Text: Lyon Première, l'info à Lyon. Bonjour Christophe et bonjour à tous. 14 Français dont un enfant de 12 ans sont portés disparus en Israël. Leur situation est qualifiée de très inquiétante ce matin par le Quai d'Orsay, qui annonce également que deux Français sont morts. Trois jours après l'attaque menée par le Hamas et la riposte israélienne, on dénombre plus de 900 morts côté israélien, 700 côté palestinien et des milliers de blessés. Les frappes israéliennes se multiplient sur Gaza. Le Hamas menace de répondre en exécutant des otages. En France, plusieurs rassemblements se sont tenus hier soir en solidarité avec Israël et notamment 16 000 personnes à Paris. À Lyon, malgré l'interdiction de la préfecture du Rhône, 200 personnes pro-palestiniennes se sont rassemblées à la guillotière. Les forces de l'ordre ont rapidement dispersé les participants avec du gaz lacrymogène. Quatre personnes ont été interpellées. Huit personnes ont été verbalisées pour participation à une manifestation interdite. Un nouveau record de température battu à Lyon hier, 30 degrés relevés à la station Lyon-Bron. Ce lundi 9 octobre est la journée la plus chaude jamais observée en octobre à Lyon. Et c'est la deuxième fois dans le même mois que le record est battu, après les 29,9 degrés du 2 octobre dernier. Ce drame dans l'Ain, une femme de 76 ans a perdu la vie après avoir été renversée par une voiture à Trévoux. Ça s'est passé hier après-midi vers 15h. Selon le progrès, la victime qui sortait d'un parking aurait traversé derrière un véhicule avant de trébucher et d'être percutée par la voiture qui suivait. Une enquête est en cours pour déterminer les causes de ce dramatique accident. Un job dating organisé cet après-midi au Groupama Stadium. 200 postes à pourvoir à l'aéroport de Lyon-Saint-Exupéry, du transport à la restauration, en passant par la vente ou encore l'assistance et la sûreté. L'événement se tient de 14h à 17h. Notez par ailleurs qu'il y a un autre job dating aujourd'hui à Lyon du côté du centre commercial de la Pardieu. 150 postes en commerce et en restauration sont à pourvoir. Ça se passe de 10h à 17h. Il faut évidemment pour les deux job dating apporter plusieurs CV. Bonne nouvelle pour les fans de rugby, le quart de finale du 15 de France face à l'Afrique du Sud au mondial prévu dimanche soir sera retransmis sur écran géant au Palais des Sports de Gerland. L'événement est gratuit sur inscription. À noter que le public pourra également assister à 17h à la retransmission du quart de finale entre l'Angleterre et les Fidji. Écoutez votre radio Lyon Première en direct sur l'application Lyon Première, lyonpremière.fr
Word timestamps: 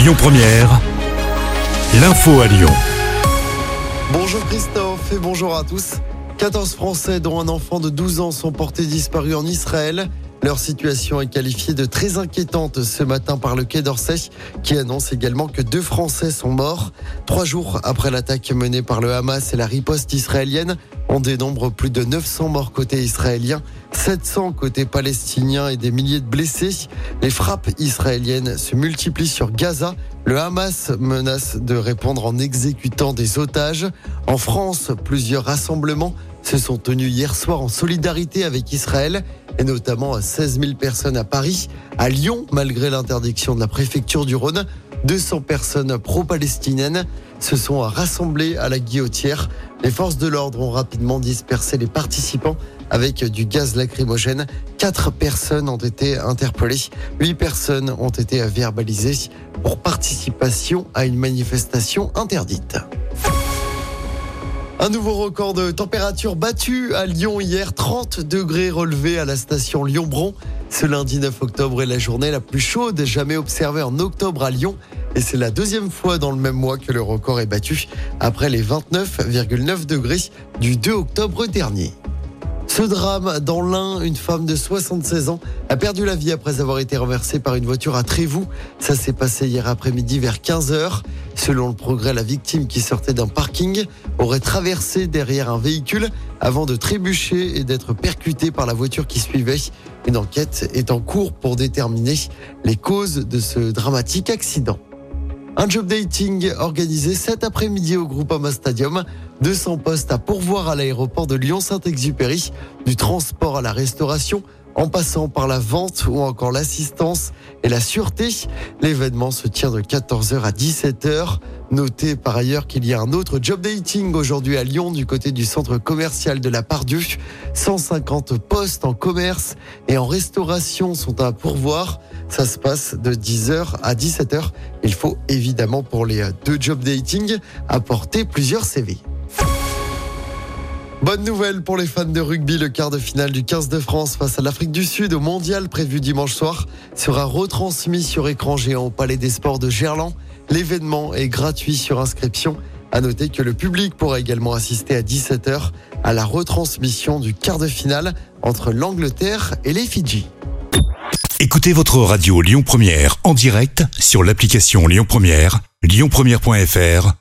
Lyon 0.00 0.14
Première, 0.16 0.80
l'info 2.00 2.40
à 2.40 2.46
Lyon. 2.46 2.70
Bonjour 4.14 4.42
Christophe 4.46 5.12
et 5.12 5.18
bonjour 5.18 5.54
à 5.54 5.62
tous. 5.62 5.96
14 6.38 6.74
Français 6.74 7.20
dont 7.20 7.38
un 7.38 7.48
enfant 7.48 7.80
de 7.80 7.90
12 7.90 8.20
ans 8.20 8.30
sont 8.30 8.50
portés 8.50 8.86
disparus 8.86 9.34
en 9.34 9.44
Israël. 9.44 10.08
Leur 10.42 10.58
situation 10.58 11.20
est 11.20 11.26
qualifiée 11.26 11.74
de 11.74 11.84
très 11.84 12.16
inquiétante 12.16 12.82
ce 12.82 13.02
matin 13.02 13.36
par 13.36 13.56
le 13.56 13.64
Quai 13.64 13.82
d'Orsay, 13.82 14.30
qui 14.62 14.78
annonce 14.78 15.12
également 15.12 15.48
que 15.48 15.60
deux 15.60 15.82
Français 15.82 16.30
sont 16.30 16.50
morts. 16.50 16.92
Trois 17.26 17.44
jours 17.44 17.78
après 17.84 18.10
l'attaque 18.10 18.50
menée 18.52 18.80
par 18.80 19.02
le 19.02 19.12
Hamas 19.12 19.52
et 19.52 19.58
la 19.58 19.66
riposte 19.66 20.14
israélienne, 20.14 20.76
on 21.12 21.18
dénombre 21.18 21.72
plus 21.72 21.90
de 21.90 22.04
900 22.04 22.48
morts 22.48 22.72
côté 22.72 23.02
israélien, 23.02 23.62
700 23.90 24.52
côté 24.52 24.84
palestinien 24.84 25.68
et 25.68 25.76
des 25.76 25.90
milliers 25.90 26.20
de 26.20 26.26
blessés. 26.26 26.88
Les 27.20 27.30
frappes 27.30 27.68
israéliennes 27.80 28.56
se 28.56 28.76
multiplient 28.76 29.26
sur 29.26 29.50
Gaza. 29.50 29.96
Le 30.24 30.38
Hamas 30.38 30.92
menace 31.00 31.56
de 31.56 31.74
répondre 31.74 32.24
en 32.24 32.38
exécutant 32.38 33.12
des 33.12 33.40
otages. 33.40 33.88
En 34.28 34.38
France, 34.38 34.92
plusieurs 35.04 35.44
rassemblements 35.44 36.14
se 36.42 36.58
sont 36.58 36.78
tenus 36.78 37.12
hier 37.12 37.34
soir 37.34 37.60
en 37.60 37.68
solidarité 37.68 38.44
avec 38.44 38.72
Israël 38.72 39.24
et 39.58 39.64
notamment 39.64 40.20
16 40.20 40.60
000 40.60 40.74
personnes 40.74 41.16
à 41.16 41.24
Paris. 41.24 41.68
À 41.98 42.08
Lyon, 42.08 42.46
malgré 42.52 42.88
l'interdiction 42.88 43.56
de 43.56 43.60
la 43.60 43.68
préfecture 43.68 44.26
du 44.26 44.36
Rhône, 44.36 44.64
200 45.04 45.40
personnes 45.40 45.98
pro-palestiniennes 45.98 47.04
se 47.40 47.56
sont 47.56 47.80
rassemblées 47.80 48.56
à 48.56 48.68
la 48.68 48.78
guillotière. 48.78 49.48
Les 49.82 49.90
forces 49.90 50.18
de 50.18 50.26
l'ordre 50.26 50.60
ont 50.60 50.70
rapidement 50.70 51.20
dispersé 51.20 51.78
les 51.78 51.86
participants 51.86 52.56
avec 52.90 53.24
du 53.24 53.46
gaz 53.46 53.76
lacrymogène. 53.76 54.46
Quatre 54.78 55.10
personnes 55.10 55.68
ont 55.68 55.76
été 55.76 56.18
interpellées. 56.18 56.90
Huit 57.18 57.34
personnes 57.34 57.90
ont 57.98 58.10
été 58.10 58.42
verbalisées 58.42 59.30
pour 59.62 59.78
participation 59.78 60.86
à 60.94 61.06
une 61.06 61.16
manifestation 61.16 62.12
interdite. 62.14 62.78
Un 64.82 64.88
nouveau 64.88 65.12
record 65.12 65.52
de 65.52 65.70
température 65.72 66.36
battu 66.36 66.94
à 66.94 67.04
Lyon 67.04 67.38
hier, 67.38 67.74
30 67.74 68.20
degrés 68.20 68.70
relevés 68.70 69.18
à 69.18 69.26
la 69.26 69.36
station 69.36 69.84
Lyon-Bron. 69.84 70.32
Ce 70.70 70.86
lundi 70.86 71.18
9 71.18 71.42
octobre 71.42 71.82
est 71.82 71.86
la 71.86 71.98
journée 71.98 72.30
la 72.30 72.40
plus 72.40 72.60
chaude 72.60 73.04
jamais 73.04 73.36
observée 73.36 73.82
en 73.82 73.98
octobre 73.98 74.42
à 74.42 74.50
Lyon. 74.50 74.76
Et 75.14 75.20
c'est 75.20 75.36
la 75.36 75.50
deuxième 75.50 75.90
fois 75.90 76.18
dans 76.18 76.30
le 76.30 76.38
même 76.38 76.54
mois 76.54 76.78
que 76.78 76.92
le 76.92 77.02
record 77.02 77.40
est 77.40 77.46
battu, 77.46 77.88
après 78.20 78.48
les 78.48 78.62
29,9 78.62 79.86
degrés 79.86 80.20
du 80.60 80.76
2 80.76 80.92
octobre 80.92 81.46
dernier. 81.46 81.92
Ce 82.68 82.82
drame 82.82 83.40
dans 83.40 83.62
l'Ain, 83.62 84.00
une 84.00 84.14
femme 84.14 84.46
de 84.46 84.54
76 84.54 85.28
ans 85.28 85.40
a 85.68 85.76
perdu 85.76 86.04
la 86.04 86.14
vie 86.14 86.30
après 86.30 86.60
avoir 86.60 86.78
été 86.78 86.96
renversée 86.96 87.40
par 87.40 87.56
une 87.56 87.66
voiture 87.66 87.96
à 87.96 88.04
Trévoux. 88.04 88.46
Ça 88.78 88.94
s'est 88.94 89.12
passé 89.12 89.48
hier 89.48 89.66
après-midi 89.66 90.20
vers 90.20 90.36
15h. 90.36 91.02
Selon 91.34 91.68
le 91.68 91.74
progrès, 91.74 92.14
la 92.14 92.22
victime 92.22 92.68
qui 92.68 92.80
sortait 92.80 93.12
d'un 93.12 93.26
parking 93.26 93.86
aurait 94.18 94.38
traversé 94.38 95.08
derrière 95.08 95.50
un 95.50 95.58
véhicule 95.58 96.10
avant 96.40 96.64
de 96.64 96.76
trébucher 96.76 97.58
et 97.58 97.64
d'être 97.64 97.92
percutée 97.92 98.52
par 98.52 98.66
la 98.66 98.72
voiture 98.72 99.08
qui 99.08 99.18
suivait. 99.18 99.58
Une 100.06 100.16
enquête 100.16 100.70
est 100.72 100.92
en 100.92 101.00
cours 101.00 101.32
pour 101.32 101.56
déterminer 101.56 102.14
les 102.64 102.76
causes 102.76 103.26
de 103.26 103.40
ce 103.40 103.58
dramatique 103.58 104.30
accident. 104.30 104.78
Un 105.56 105.68
job 105.68 105.86
dating 105.86 106.52
organisé 106.58 107.14
cet 107.14 107.42
après-midi 107.42 107.96
au 107.96 108.06
Groupama 108.06 108.52
Stadium. 108.52 109.04
200 109.40 109.78
postes 109.78 110.12
à 110.12 110.18
pourvoir 110.18 110.68
à 110.68 110.76
l'aéroport 110.76 111.26
de 111.26 111.34
Lyon-Saint-Exupéry, 111.34 112.52
du 112.86 112.94
transport 112.94 113.56
à 113.56 113.62
la 113.62 113.72
restauration, 113.72 114.42
en 114.74 114.88
passant 114.88 115.28
par 115.28 115.48
la 115.48 115.58
vente 115.58 116.06
ou 116.08 116.20
encore 116.20 116.52
l'assistance 116.52 117.32
et 117.62 117.68
la 117.68 117.80
sûreté. 117.80 118.28
L'événement 118.80 119.30
se 119.30 119.48
tient 119.48 119.70
de 119.70 119.80
14h 119.80 120.42
à 120.42 120.50
17h. 120.50 121.38
Notez 121.70 122.16
par 122.16 122.36
ailleurs 122.36 122.66
qu'il 122.66 122.84
y 122.84 122.94
a 122.94 123.00
un 123.00 123.12
autre 123.12 123.38
job 123.40 123.60
dating 123.60 124.14
aujourd'hui 124.14 124.56
à 124.56 124.64
Lyon 124.64 124.90
du 124.90 125.06
côté 125.06 125.30
du 125.30 125.44
centre 125.44 125.78
commercial 125.78 126.40
de 126.40 126.48
la 126.48 126.62
Pardieu. 126.62 127.00
150 127.54 128.38
postes 128.38 128.84
en 128.84 128.94
commerce 128.94 129.54
et 129.86 129.96
en 129.96 130.06
restauration 130.06 130.94
sont 130.94 131.20
à 131.20 131.32
pourvoir. 131.32 132.00
Ça 132.28 132.46
se 132.46 132.58
passe 132.58 132.94
de 132.94 133.12
10h 133.12 133.76
à 133.82 133.94
17h. 133.94 134.50
Il 134.82 134.94
faut 134.94 135.16
évidemment 135.28 135.82
pour 135.82 136.06
les 136.06 136.28
deux 136.44 136.58
job 136.60 136.82
dating 136.82 137.36
apporter 137.68 138.24
plusieurs 138.24 138.64
CV. 138.64 138.98
Bonne 141.10 141.24
nouvelle 141.24 141.62
pour 141.62 141.76
les 141.76 141.88
fans 141.88 142.04
de 142.04 142.20
rugby, 142.20 142.56
le 142.56 142.68
quart 142.68 142.90
de 142.90 142.98
finale 143.00 143.32
du 143.32 143.42
15 143.42 143.68
de 143.68 143.80
France 143.80 144.14
face 144.14 144.38
à 144.38 144.42
l'Afrique 144.42 144.70
du 144.70 144.84
Sud 144.84 145.12
au 145.12 145.18
mondial 145.18 145.68
prévu 145.68 145.98
dimanche 145.98 146.32
soir 146.32 146.68
sera 146.94 147.24
retransmis 147.24 148.04
sur 148.04 148.28
écran 148.28 148.56
géant 148.56 148.84
au 148.84 148.90
Palais 148.90 149.16
des 149.16 149.28
Sports 149.28 149.58
de 149.58 149.68
Gerland. 149.68 150.14
L'événement 150.50 151.12
est 151.12 151.26
gratuit 151.26 151.74
sur 151.74 151.98
inscription. 151.98 152.56
À 152.92 153.00
noter 153.00 153.28
que 153.28 153.42
le 153.42 153.54
public 153.54 153.96
pourra 153.96 154.20
également 154.20 154.52
assister 154.52 154.94
à 154.94 155.02
17h 155.02 155.72
à 156.04 156.12
la 156.12 156.24
retransmission 156.24 157.18
du 157.18 157.34
quart 157.34 157.58
de 157.58 157.66
finale 157.66 158.14
entre 158.42 158.70
l'Angleterre 158.70 159.56
et 159.64 159.72
les 159.72 159.86
Fidji. 159.86 160.28
Écoutez 161.40 161.72
votre 161.72 161.98
radio 161.98 162.40
Lyon 162.40 162.62
Première 162.62 163.16
en 163.24 163.34
direct 163.34 163.82
sur 163.98 164.22
l'application 164.22 164.86
Lyon 164.86 165.06
Première, 165.08 165.58
lyonpremière.fr 165.82 167.19